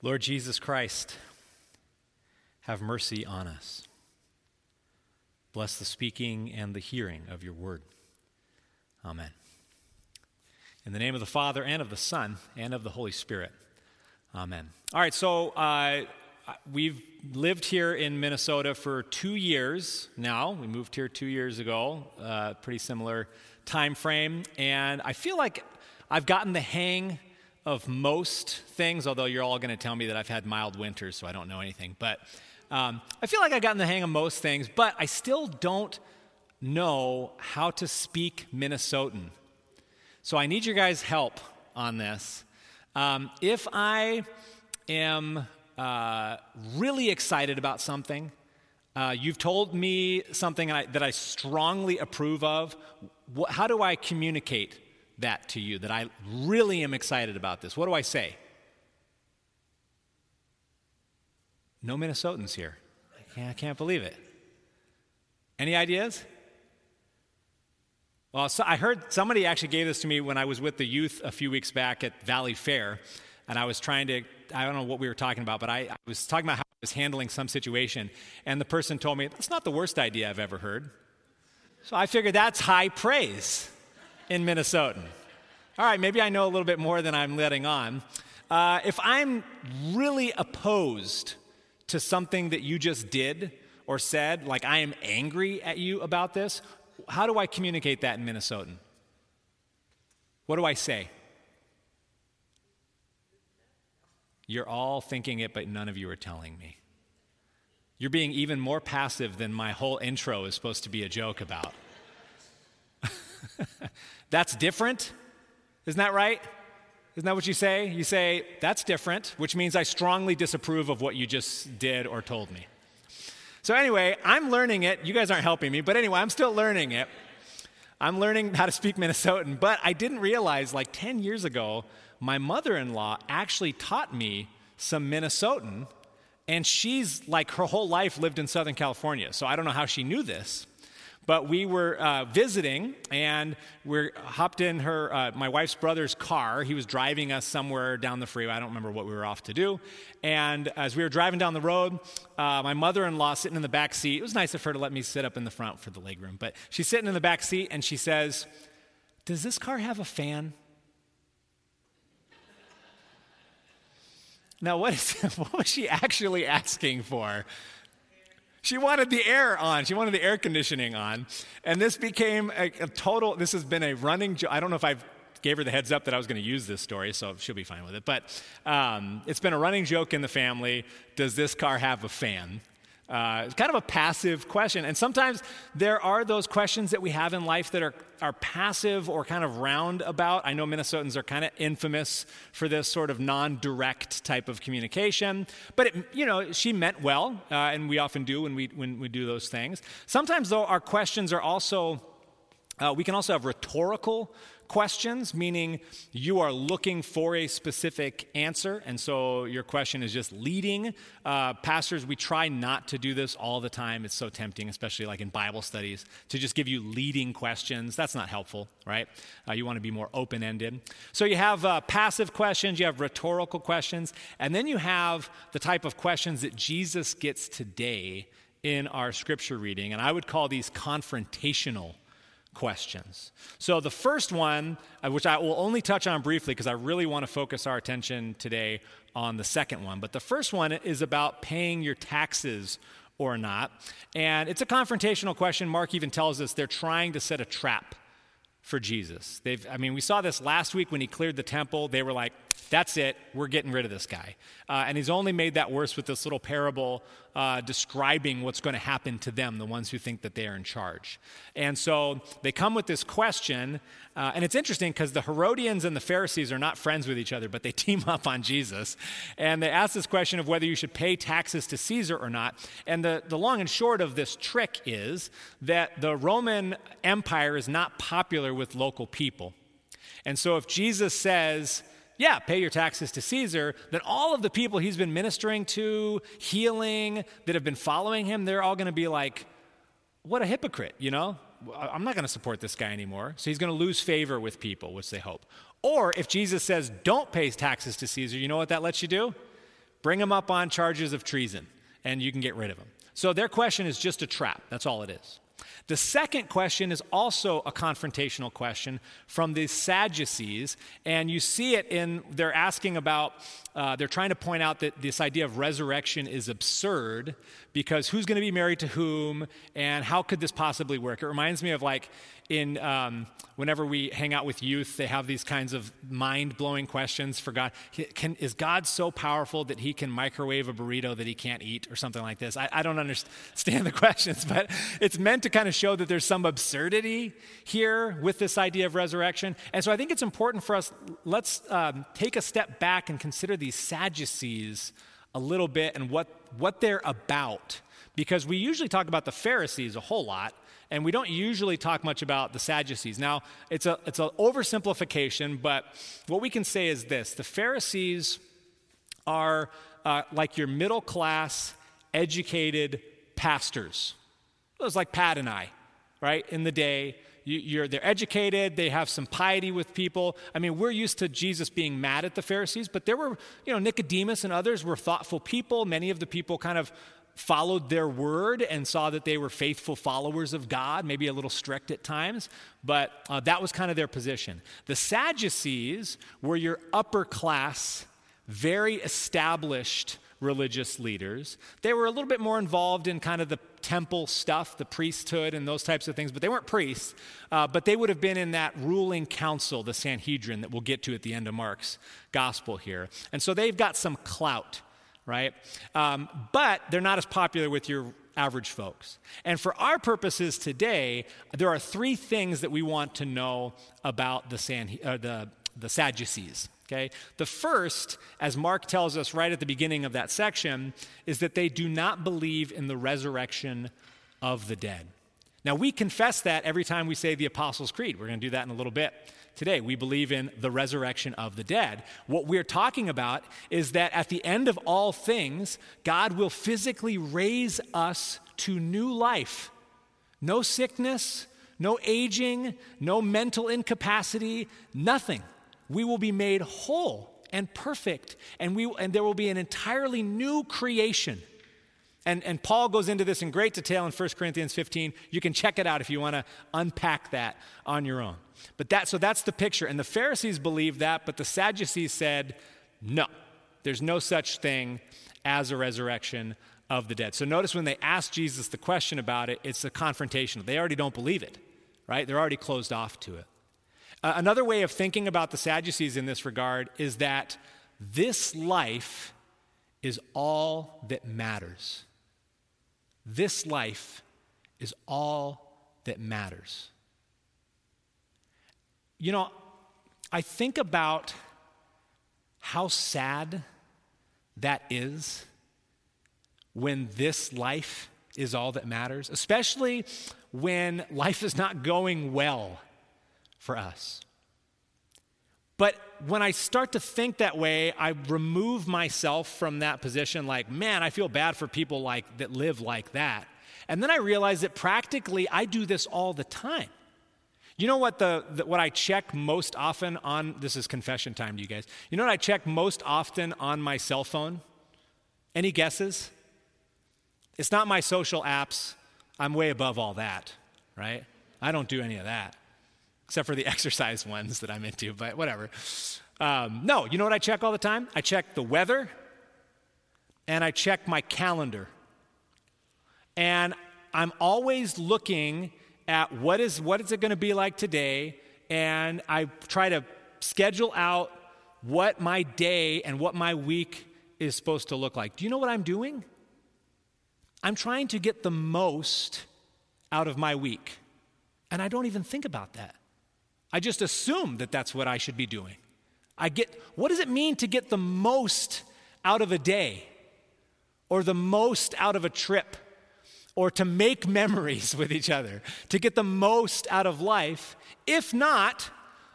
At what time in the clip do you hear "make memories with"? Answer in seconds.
573.84-575.10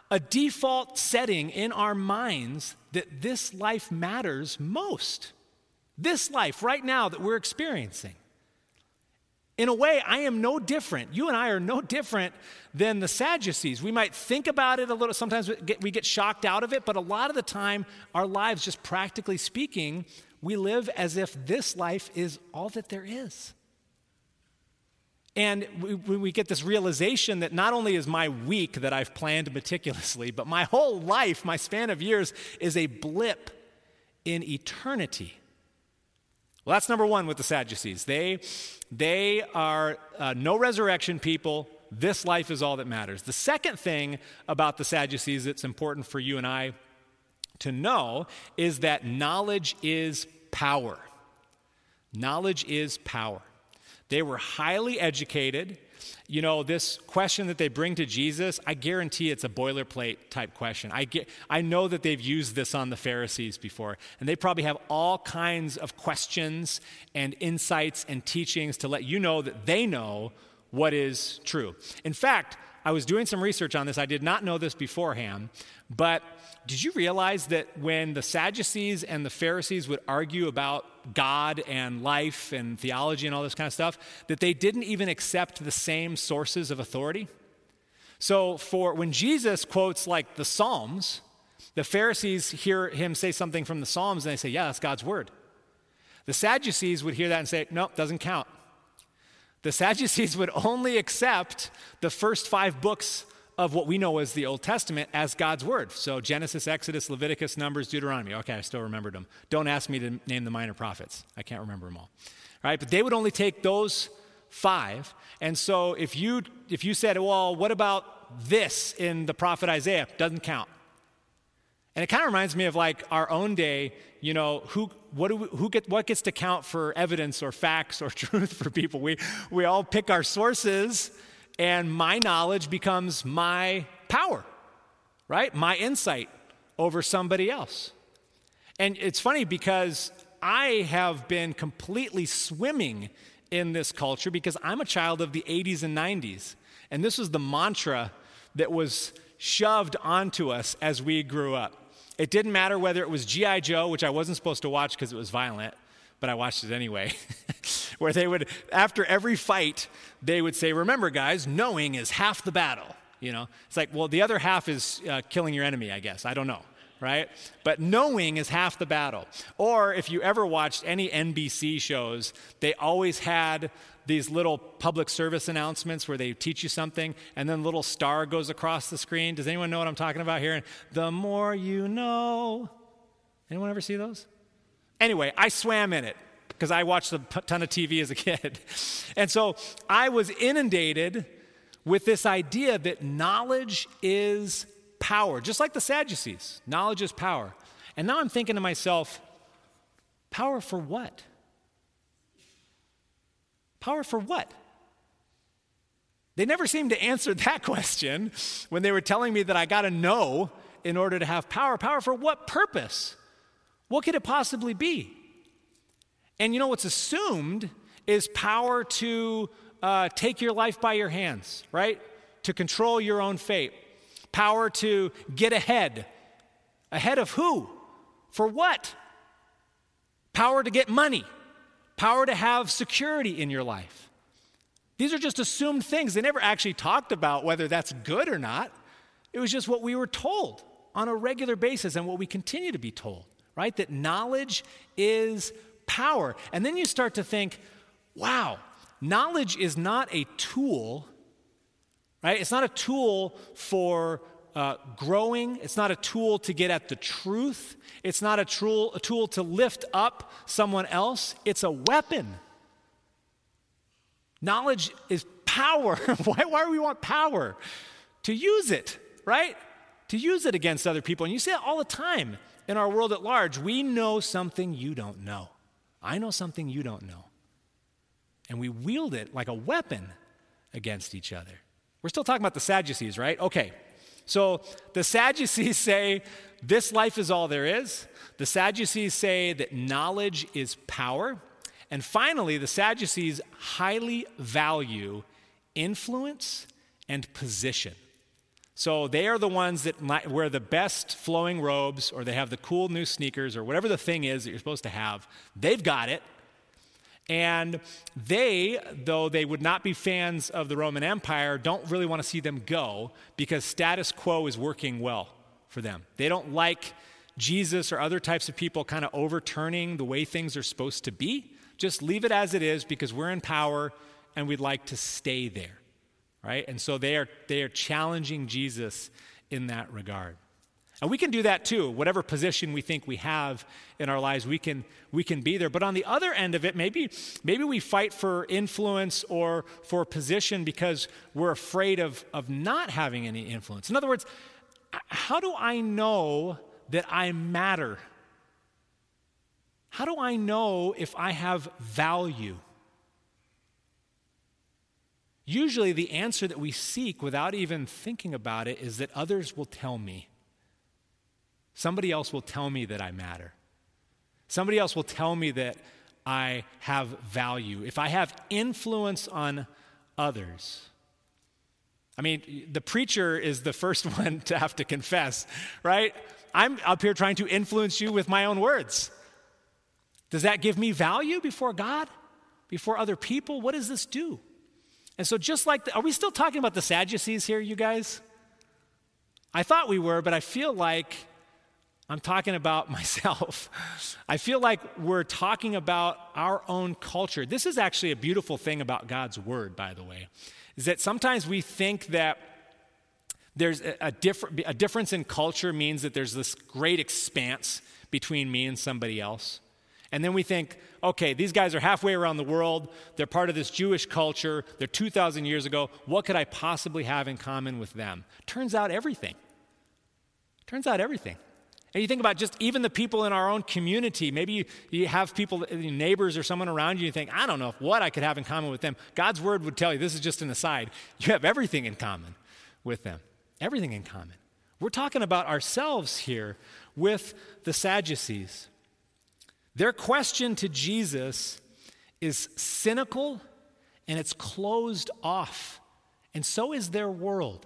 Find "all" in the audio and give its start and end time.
22.52-22.70, 42.64-42.78, 64.88-65.18, 83.36-83.44, 111.98-112.10, 112.64-112.70, 129.66-129.84, 271.66-271.78, 287.30-287.48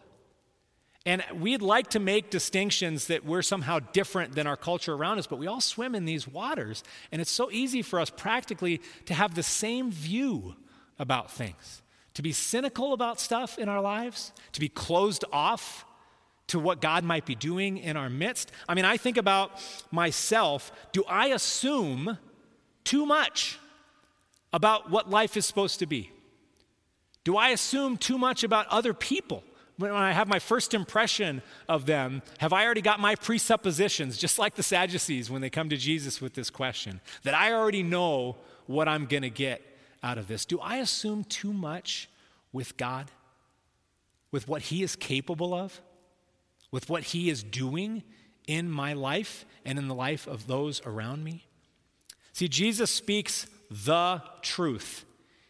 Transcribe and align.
And 1.07 1.23
we'd 1.33 1.61
like 1.61 1.91
to 1.91 1.99
make 1.99 2.29
distinctions 2.29 3.07
that 3.07 3.23
we're 3.23 3.41
somehow 3.41 3.79
different 3.79 4.35
than 4.35 4.45
our 4.45 4.57
culture 4.57 4.93
around 4.93 5.19
us, 5.19 5.25
but 5.25 5.39
we 5.39 5.47
all 5.47 5.61
swim 5.61 5.95
in 5.95 6.03
these 6.03 6.27
waters. 6.27 6.83
And 7.13 7.21
it's 7.21 7.31
so 7.31 7.49
easy 7.49 7.81
for 7.81 8.01
us 8.01 8.09
practically 8.09 8.81
to 9.05 9.13
have 9.13 9.33
the 9.33 9.41
same 9.41 9.89
view 9.89 10.57
about 10.99 11.31
things, 11.31 11.81
to 12.15 12.21
be 12.21 12.33
cynical 12.33 12.91
about 12.91 13.21
stuff 13.21 13.57
in 13.57 13.69
our 13.69 13.79
lives, 13.79 14.33
to 14.51 14.59
be 14.59 14.67
closed 14.67 15.23
off 15.31 15.85
to 16.47 16.59
what 16.59 16.81
God 16.81 17.05
might 17.05 17.25
be 17.25 17.35
doing 17.35 17.77
in 17.77 17.95
our 17.95 18.09
midst. 18.09 18.51
I 18.67 18.73
mean, 18.73 18.83
I 18.83 18.97
think 18.97 19.15
about 19.15 19.63
myself. 19.91 20.73
Do 20.91 21.05
I 21.07 21.27
assume 21.27 22.17
too 22.83 23.05
much 23.05 23.57
about 24.51 24.91
what 24.91 25.09
life 25.09 25.37
is 25.37 25.45
supposed 25.45 25.79
to 25.79 25.85
be? 25.85 26.11
Do 27.23 27.37
I 27.37 27.49
assume 27.49 27.95
too 27.95 28.17
much 28.17 28.43
about 28.43 28.67
other 28.67 28.93
people? 28.93 29.45
When 29.77 29.91
I 29.91 30.11
have 30.11 30.27
my 30.27 30.39
first 30.39 30.73
impression 30.73 31.41
of 31.69 31.85
them, 31.85 32.23
have 32.39 32.51
I 32.51 32.65
already 32.65 32.81
got 32.81 32.99
my 32.99 33.15
presuppositions, 33.15 34.17
just 34.17 34.39
like 34.39 34.55
the 34.55 34.63
Sadducees 34.63 35.29
when 35.29 35.41
they 35.41 35.49
come 35.49 35.69
to 35.69 35.77
Jesus 35.77 36.19
with 36.19 36.33
this 36.33 36.49
question, 36.49 36.99
that 37.23 37.35
I 37.35 37.53
already 37.53 37.83
know 37.83 38.37
what 38.65 38.87
I'm 38.87 39.05
going 39.05 39.23
to 39.23 39.29
get 39.29 39.61
out 40.01 40.17
of 40.17 40.27
this? 40.27 40.45
Do 40.45 40.59
I 40.59 40.77
assume 40.77 41.23
too 41.25 41.53
much 41.53 42.09
with 42.51 42.75
God, 42.77 43.11
with 44.31 44.47
what 44.47 44.63
He 44.63 44.81
is 44.81 44.95
capable 44.95 45.53
of, 45.53 45.79
with 46.71 46.89
what 46.89 47.03
He 47.03 47.29
is 47.29 47.43
doing 47.43 48.03
in 48.47 48.69
my 48.69 48.93
life 48.93 49.45
and 49.63 49.77
in 49.77 49.87
the 49.87 49.95
life 49.95 50.27
of 50.27 50.47
those 50.47 50.81
around 50.85 51.23
me? 51.23 51.45
See, 52.33 52.47
Jesus 52.47 52.89
speaks 52.89 53.45
the 53.69 54.23
truth 54.41 55.05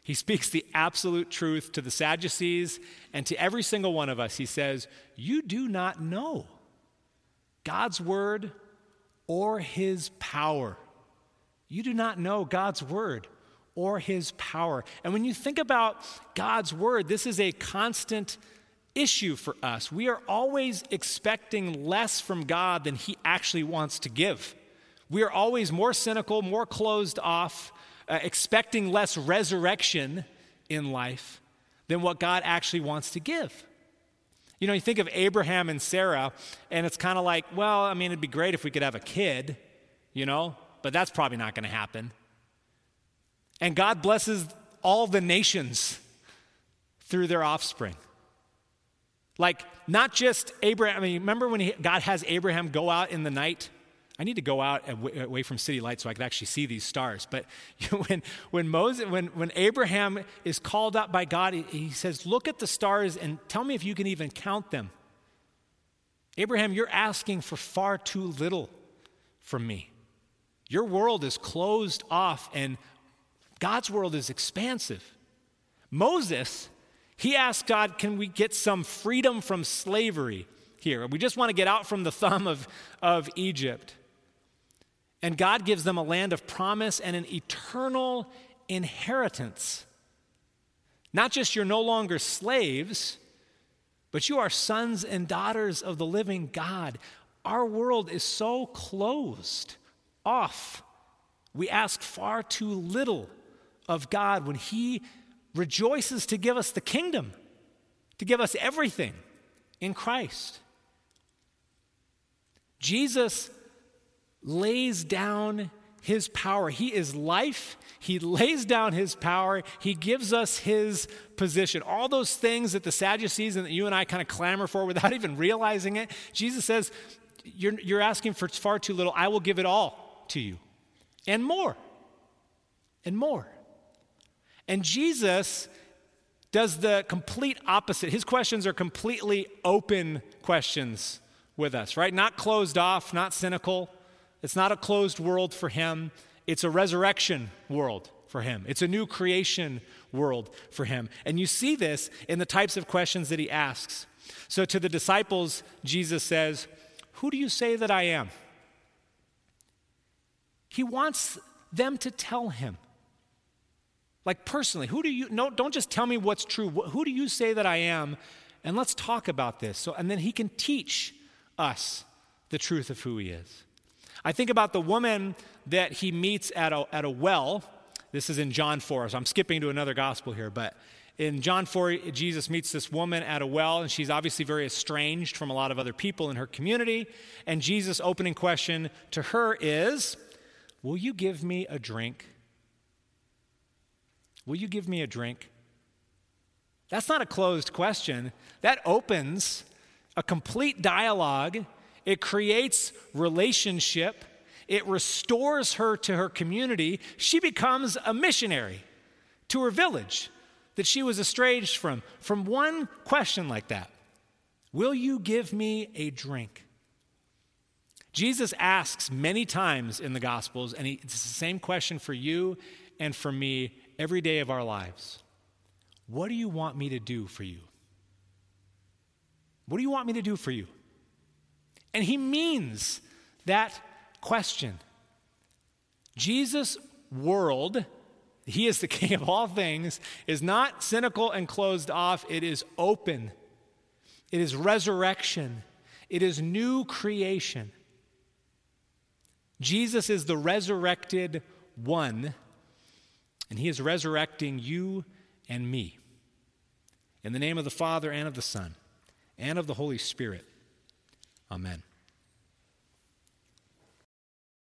he 0.08 0.14
speaks 0.14 0.50
the 0.50 0.66
absolute 0.74 1.30
truth 1.30 1.74
to 1.74 1.82
the 1.82 1.92
Sadducees 1.92 2.80
and 3.12 3.26
to 3.26 3.36
every 3.36 3.62
single 3.62 3.92
one 3.92 4.08
of 4.08 4.22
us. 4.22 4.38
He 4.38 4.46
says, 4.46 4.88
You 5.18 5.42
do 5.42 5.68
not 5.68 6.02
know 6.02 6.46
God's 7.66 8.00
word 8.00 8.54
or 9.28 9.60
his 9.60 10.08
power. 10.18 10.78
You 11.68 11.84
do 11.84 11.94
not 11.94 12.18
know 12.18 12.46
God's 12.46 12.82
word 12.82 13.28
or 13.76 14.00
his 14.00 14.32
power. 14.38 14.86
And 15.04 15.12
when 15.12 15.26
you 15.26 15.34
think 15.34 15.60
about 15.60 15.98
God's 16.36 16.74
word, 16.74 17.10
this 17.10 17.26
is 17.26 17.42
a 17.42 17.52
constant 17.52 18.38
issue 18.96 19.36
for 19.36 19.58
us. 19.62 19.92
We 19.92 20.08
are 20.08 20.22
always 20.26 20.86
expecting 20.90 21.86
less 21.86 22.22
from 22.22 22.46
God 22.46 22.86
than 22.86 22.96
he 22.96 23.18
actually 23.26 23.64
wants 23.64 24.00
to 24.00 24.10
give. 24.10 24.56
We 25.10 25.24
are 25.24 25.32
always 25.32 25.70
more 25.70 25.92
cynical, 25.92 26.42
more 26.42 26.66
closed 26.66 27.20
off 27.22 27.74
uh, 28.08 28.20
expecting 28.22 28.92
less 28.92 29.18
resurrection 29.18 30.26
in 30.70 30.92
life 30.92 31.42
than 31.88 32.02
what 32.02 32.20
God 32.20 32.44
actually 32.46 32.82
wants 32.82 33.12
to 33.12 33.20
give. 33.20 33.66
You 34.60 34.68
know, 34.68 34.74
you 34.74 34.82
think 34.82 35.00
of 35.00 35.08
Abraham 35.12 35.70
and 35.70 35.82
Sarah, 35.82 36.32
and 36.72 36.86
it's 36.86 36.98
kind 36.98 37.18
of 37.18 37.24
like, 37.24 37.46
well, 37.56 37.82
I 37.84 37.94
mean, 37.94 38.12
it'd 38.12 38.22
be 38.22 38.28
great 38.28 38.54
if 38.54 38.64
we 38.64 38.72
could 38.72 38.82
have 38.82 38.96
a 38.96 39.00
kid, 39.00 39.56
you 40.14 40.26
know, 40.26 40.56
but 40.82 40.94
that's 40.94 41.12
probably 41.12 41.38
not 41.38 41.54
going 41.54 41.64
to 41.64 41.70
happen. 41.70 42.12
And 43.62 43.76
God 43.76 44.02
blesses 44.02 44.48
all 44.82 45.08
the 45.08 45.22
nations 45.22 46.00
through 47.02 47.28
their 47.28 47.44
offspring. 47.44 47.96
Like, 49.38 49.64
not 49.88 50.14
just 50.14 50.52
Abraham, 50.64 50.98
I 50.98 51.00
mean, 51.02 51.20
remember 51.22 51.48
when 51.48 51.60
he, 51.60 51.74
God 51.80 52.02
has 52.02 52.24
Abraham 52.28 52.70
go 52.70 52.90
out 52.90 53.12
in 53.12 53.24
the 53.24 53.32
night 53.32 53.70
I 54.20 54.24
need 54.24 54.38
to 54.38 54.42
go 54.42 54.62
out 54.62 54.84
away 55.20 55.44
from 55.44 55.60
city 55.60 55.80
lights 55.80 56.04
so 56.04 56.10
I 56.10 56.14
can 56.14 56.24
actually 56.24 56.48
see 56.48 56.66
these 56.66 56.84
stars. 56.84 57.28
But 57.30 57.46
when, 58.08 58.24
when, 58.50 58.68
Moses, 58.68 59.08
when, 59.08 59.28
when 59.28 59.52
Abraham 59.56 60.20
is 60.44 60.58
called 60.58 60.96
up 60.96 61.12
by 61.12 61.26
God, 61.26 61.54
he, 61.54 61.62
he 61.64 61.90
says, 61.92 62.26
Look 62.26 62.48
at 62.48 62.60
the 62.60 62.68
stars 62.68 63.16
and 63.16 63.38
tell 63.48 63.64
me 63.64 63.76
if 63.76 63.84
you 63.84 63.94
can 63.94 64.08
even 64.08 64.32
count 64.32 64.72
them. 64.72 64.90
Abraham, 66.38 66.74
you're 66.74 66.90
asking 66.90 67.42
for 67.42 67.58
far 67.58 67.98
too 67.98 68.24
little 68.24 68.70
from 69.40 69.66
me. 69.66 69.92
Your 70.70 70.84
world 70.84 71.24
is 71.24 71.38
closed 71.38 72.04
off, 72.12 72.50
and 72.54 72.78
God's 73.60 73.90
world 73.90 74.14
is 74.14 74.30
expansive. 74.30 75.04
Moses, 75.90 76.70
he 77.18 77.36
asked 77.36 77.68
God, 77.68 77.98
Can 77.98 78.18
we 78.18 78.28
get 78.28 78.54
some 78.54 78.84
freedom 78.84 79.42
from 79.42 79.64
slavery 79.64 80.48
here? 80.78 81.06
We 81.08 81.18
just 81.18 81.38
want 81.38 81.50
to 81.50 81.56
get 81.56 81.68
out 81.68 81.88
from 81.88 82.04
the 82.04 82.12
thumb 82.12 82.48
of, 82.48 82.68
of 83.02 83.30
Egypt. 83.36 83.96
And 85.22 85.38
God 85.38 85.66
gives 85.66 85.84
them 85.84 85.98
a 85.98 86.04
land 86.04 86.34
of 86.34 86.46
promise 86.46 87.00
and 87.00 87.16
an 87.16 87.26
eternal 87.32 88.28
inheritance. 88.70 89.86
Not 91.14 91.32
just 91.32 91.56
you're 91.56 91.66
no 91.66 91.82
longer 91.82 92.20
slaves, 92.20 93.18
but 94.12 94.30
you 94.30 94.40
are 94.40 94.50
sons 94.50 95.04
and 95.04 95.28
daughters 95.28 95.82
of 95.82 95.98
the 95.98 96.06
living 96.06 96.50
God. 96.52 97.00
Our 97.44 97.66
world 97.66 98.12
is 98.12 98.24
so 98.24 98.68
closed 98.68 99.76
off. 100.26 100.84
We 101.54 101.70
ask 101.70 102.02
far 102.02 102.44
too 102.44 102.70
little 102.70 103.30
of 103.88 104.10
God 104.10 104.46
when 104.46 104.56
He 104.56 105.02
rejoices 105.56 106.26
to 106.28 106.38
give 106.38 106.58
us 106.58 106.72
the 106.72 106.82
kingdom, 106.82 107.34
to 108.20 108.26
give 108.26 108.40
us 108.40 108.56
everything 108.60 109.14
in 109.80 109.94
Christ. 109.94 110.60
Jesus 112.80 113.50
lays 114.44 115.04
down 115.04 115.72
his 116.02 116.30
power. 116.30 116.70
He 116.70 116.94
is 116.94 117.16
life. 117.16 117.78
He 118.00 118.20
lays 118.20 118.66
down 118.66 118.94
his 118.94 119.16
power. 119.16 119.64
He 119.80 119.94
gives 119.94 120.32
us 120.32 120.60
his 120.60 121.08
position. 121.36 121.82
All 121.82 122.08
those 122.08 122.36
things 122.36 122.72
that 122.72 122.84
the 122.84 122.92
Sadducees 122.92 123.56
and 123.56 123.66
that 123.66 123.72
you 123.72 123.86
and 123.86 123.94
I 123.94 124.06
kind 124.06 124.22
of 124.22 124.28
clamor 124.28 124.68
for 124.68 124.86
without 124.86 125.12
even 125.14 125.36
realizing 125.38 125.98
it, 125.98 126.12
Jesus 126.32 126.64
says, 126.64 126.92
You're, 127.44 127.80
you're 127.80 128.02
asking 128.02 128.34
for 128.34 128.48
far 128.48 128.80
too 128.80 128.94
little. 128.94 129.14
I 129.16 129.28
will 129.28 129.42
give 129.42 129.60
it 129.60 129.66
all 129.66 130.26
to 130.30 130.40
you. 130.40 130.58
And 131.28 131.44
more. 131.44 131.76
And 133.04 133.18
more. 133.18 133.48
And 134.68 134.84
Jesus 134.84 135.68
does 136.52 136.78
the 136.78 137.06
complete 137.08 137.58
opposite. 137.68 138.12
His 138.12 138.24
questions 138.24 138.66
are 138.66 138.74
completely 138.74 139.48
open 139.66 140.22
questions 140.42 141.20
with 141.58 141.76
us, 141.76 141.98
right? 141.98 142.14
Not 142.14 142.38
closed 142.38 142.78
off, 142.78 143.14
not 143.14 143.34
cynical. 143.34 143.90
It's 144.42 144.56
not 144.56 144.72
a 144.72 144.78
closed 144.78 145.20
world 145.20 145.54
for 145.54 145.70
him, 145.70 146.12
it's 146.46 146.64
a 146.64 146.70
resurrection 146.70 147.52
world 147.70 148.10
for 148.28 148.42
him. 148.42 148.66
It's 148.68 148.82
a 148.82 148.88
new 148.88 149.06
creation 149.08 149.82
world 150.12 150.50
for 150.72 150.86
him. 150.86 151.10
And 151.26 151.40
you 151.40 151.46
see 151.46 151.76
this 151.76 152.10
in 152.28 152.40
the 152.40 152.46
types 152.46 152.78
of 152.78 152.88
questions 152.88 153.30
that 153.30 153.40
he 153.40 153.50
asks. 153.50 154.06
So 154.48 154.66
to 154.66 154.80
the 154.80 154.90
disciples, 154.90 155.64
Jesus 155.84 156.24
says, 156.24 156.68
Who 157.14 157.32
do 157.32 157.38
you 157.38 157.50
say 157.50 157.76
that 157.76 157.92
I 157.92 158.04
am? 158.04 158.30
He 160.70 160.84
wants 160.84 161.40
them 161.72 161.98
to 162.00 162.12
tell 162.12 162.50
him. 162.50 162.78
Like 164.26 164.46
personally, 164.46 164.88
who 164.88 165.02
do 165.04 165.10
you 165.10 165.30
no 165.30 165.50
don't 165.50 165.74
just 165.74 165.90
tell 165.90 166.06
me 166.06 166.18
what's 166.18 166.44
true. 166.44 166.70
Who 166.70 167.06
do 167.06 167.12
you 167.12 167.30
say 167.30 167.54
that 167.54 167.66
I 167.66 167.78
am? 167.78 168.18
And 168.64 168.76
let's 168.76 168.94
talk 168.94 169.30
about 169.30 169.62
this. 169.62 169.78
So 169.78 169.94
and 169.94 170.12
then 170.12 170.20
he 170.20 170.34
can 170.34 170.50
teach 170.50 171.16
us 171.58 172.04
the 172.50 172.58
truth 172.58 172.90
of 172.90 173.00
who 173.02 173.18
he 173.18 173.30
is. 173.30 173.64
I 174.24 174.32
think 174.32 174.50
about 174.50 174.74
the 174.74 174.82
woman 174.82 175.36
that 175.68 175.94
he 175.94 176.12
meets 176.12 176.52
at 176.56 176.74
a, 176.74 176.86
at 176.92 177.06
a 177.06 177.10
well. 177.10 177.64
This 178.12 178.30
is 178.30 178.38
in 178.38 178.52
John 178.52 178.80
4, 178.80 179.10
so 179.10 179.18
I'm 179.18 179.26
skipping 179.26 179.62
to 179.62 179.70
another 179.70 179.94
gospel 179.94 180.34
here, 180.34 180.50
but 180.50 180.76
in 181.18 181.42
John 181.42 181.66
4, 181.66 181.98
Jesus 182.12 182.50
meets 182.50 182.72
this 182.72 182.92
woman 182.92 183.24
at 183.24 183.42
a 183.42 183.48
well, 183.48 183.82
and 183.82 183.90
she's 183.90 184.10
obviously 184.10 184.46
very 184.46 184.66
estranged 184.66 185.36
from 185.36 185.50
a 185.50 185.54
lot 185.54 185.72
of 185.72 185.80
other 185.80 185.94
people 185.94 186.30
in 186.30 186.36
her 186.36 186.46
community. 186.46 187.08
And 187.48 187.60
Jesus' 187.60 188.00
opening 188.04 188.36
question 188.36 188.92
to 189.12 189.22
her 189.24 189.58
is 189.60 190.16
Will 190.84 190.98
you 190.98 191.14
give 191.14 191.44
me 191.44 191.66
a 191.70 191.80
drink? 191.80 192.26
Will 194.46 194.56
you 194.56 194.68
give 194.68 194.88
me 194.88 195.02
a 195.02 195.08
drink? 195.08 195.50
That's 196.90 197.10
not 197.10 197.22
a 197.22 197.26
closed 197.26 197.74
question. 197.74 198.32
That 198.62 198.80
opens 198.86 199.66
a 200.16 200.24
complete 200.24 200.82
dialogue 200.82 201.66
it 202.08 202.22
creates 202.22 202.94
relationship, 203.14 204.24
it 204.70 204.88
restores 204.88 205.74
her 205.74 205.98
to 205.98 206.16
her 206.16 206.30
community. 206.30 207.02
She 207.18 207.42
becomes 207.42 207.98
a 208.06 208.14
missionary 208.14 208.82
to 209.50 209.62
her 209.64 209.72
village 209.72 210.30
that 210.76 210.88
she 210.88 211.04
was 211.04 211.20
estranged 211.20 211.76
from, 211.76 212.02
from 212.22 212.46
one 212.46 212.88
question 213.04 213.50
like 213.50 213.68
that 213.68 213.92
Will 214.72 214.94
you 214.94 215.20
give 215.20 215.52
me 215.52 215.90
a 215.96 216.10
drink? 216.10 216.64
Jesus 218.14 218.54
asks 218.58 219.12
many 219.12 219.46
times 219.46 220.00
in 220.00 220.14
the 220.14 220.22
Gospels, 220.22 220.74
and 220.74 220.88
he, 220.88 221.02
it's 221.04 221.12
the 221.12 221.28
same 221.28 221.60
question 221.60 222.00
for 222.00 222.14
you 222.14 222.58
and 223.02 223.14
for 223.14 223.34
me 223.34 223.76
every 224.00 224.22
day 224.22 224.40
of 224.40 224.50
our 224.50 224.64
lives. 224.64 225.22
What 226.08 226.30
do 226.30 226.36
you 226.36 226.48
want 226.48 226.78
me 226.78 226.88
to 226.90 227.00
do 227.00 227.28
for 227.28 227.44
you? 227.44 227.60
What 229.68 229.76
do 229.76 229.84
you 229.84 229.92
want 229.92 230.08
me 230.08 230.14
to 230.14 230.22
do 230.22 230.38
for 230.38 230.52
you? 230.52 230.68
And 231.94 232.04
he 232.04 232.18
means 232.18 233.02
that 233.46 233.80
question. 234.22 234.80
Jesus' 236.16 236.78
world, 237.12 237.86
he 238.46 238.68
is 238.68 238.80
the 238.80 238.88
king 238.90 239.14
of 239.14 239.30
all 239.30 239.48
things, 239.48 240.00
is 240.26 240.42
not 240.42 240.84
cynical 240.84 241.32
and 241.32 241.48
closed 241.48 241.90
off, 241.90 242.26
it 242.30 242.44
is 242.44 242.64
open. 242.78 243.32
It 244.32 244.42
is 244.42 244.56
resurrection. 244.56 245.64
It 246.10 246.22
is 246.22 246.42
new 246.42 246.86
creation. 246.86 247.72
Jesus 249.60 250.10
is 250.10 250.26
the 250.26 250.38
resurrected 250.38 251.42
one, 251.76 252.34
and 253.50 253.58
he 253.58 253.68
is 253.68 253.82
resurrecting 253.82 254.60
you 254.60 255.06
and 255.50 255.70
me. 255.70 255.98
In 257.24 257.34
the 257.34 257.40
name 257.40 257.58
of 257.58 257.64
the 257.64 257.70
Father, 257.70 258.12
and 258.12 258.28
of 258.28 258.36
the 258.36 258.42
Son, 258.42 258.76
and 259.38 259.58
of 259.58 259.68
the 259.68 259.74
Holy 259.74 259.98
Spirit. 259.98 260.46
Amen. 261.50 261.84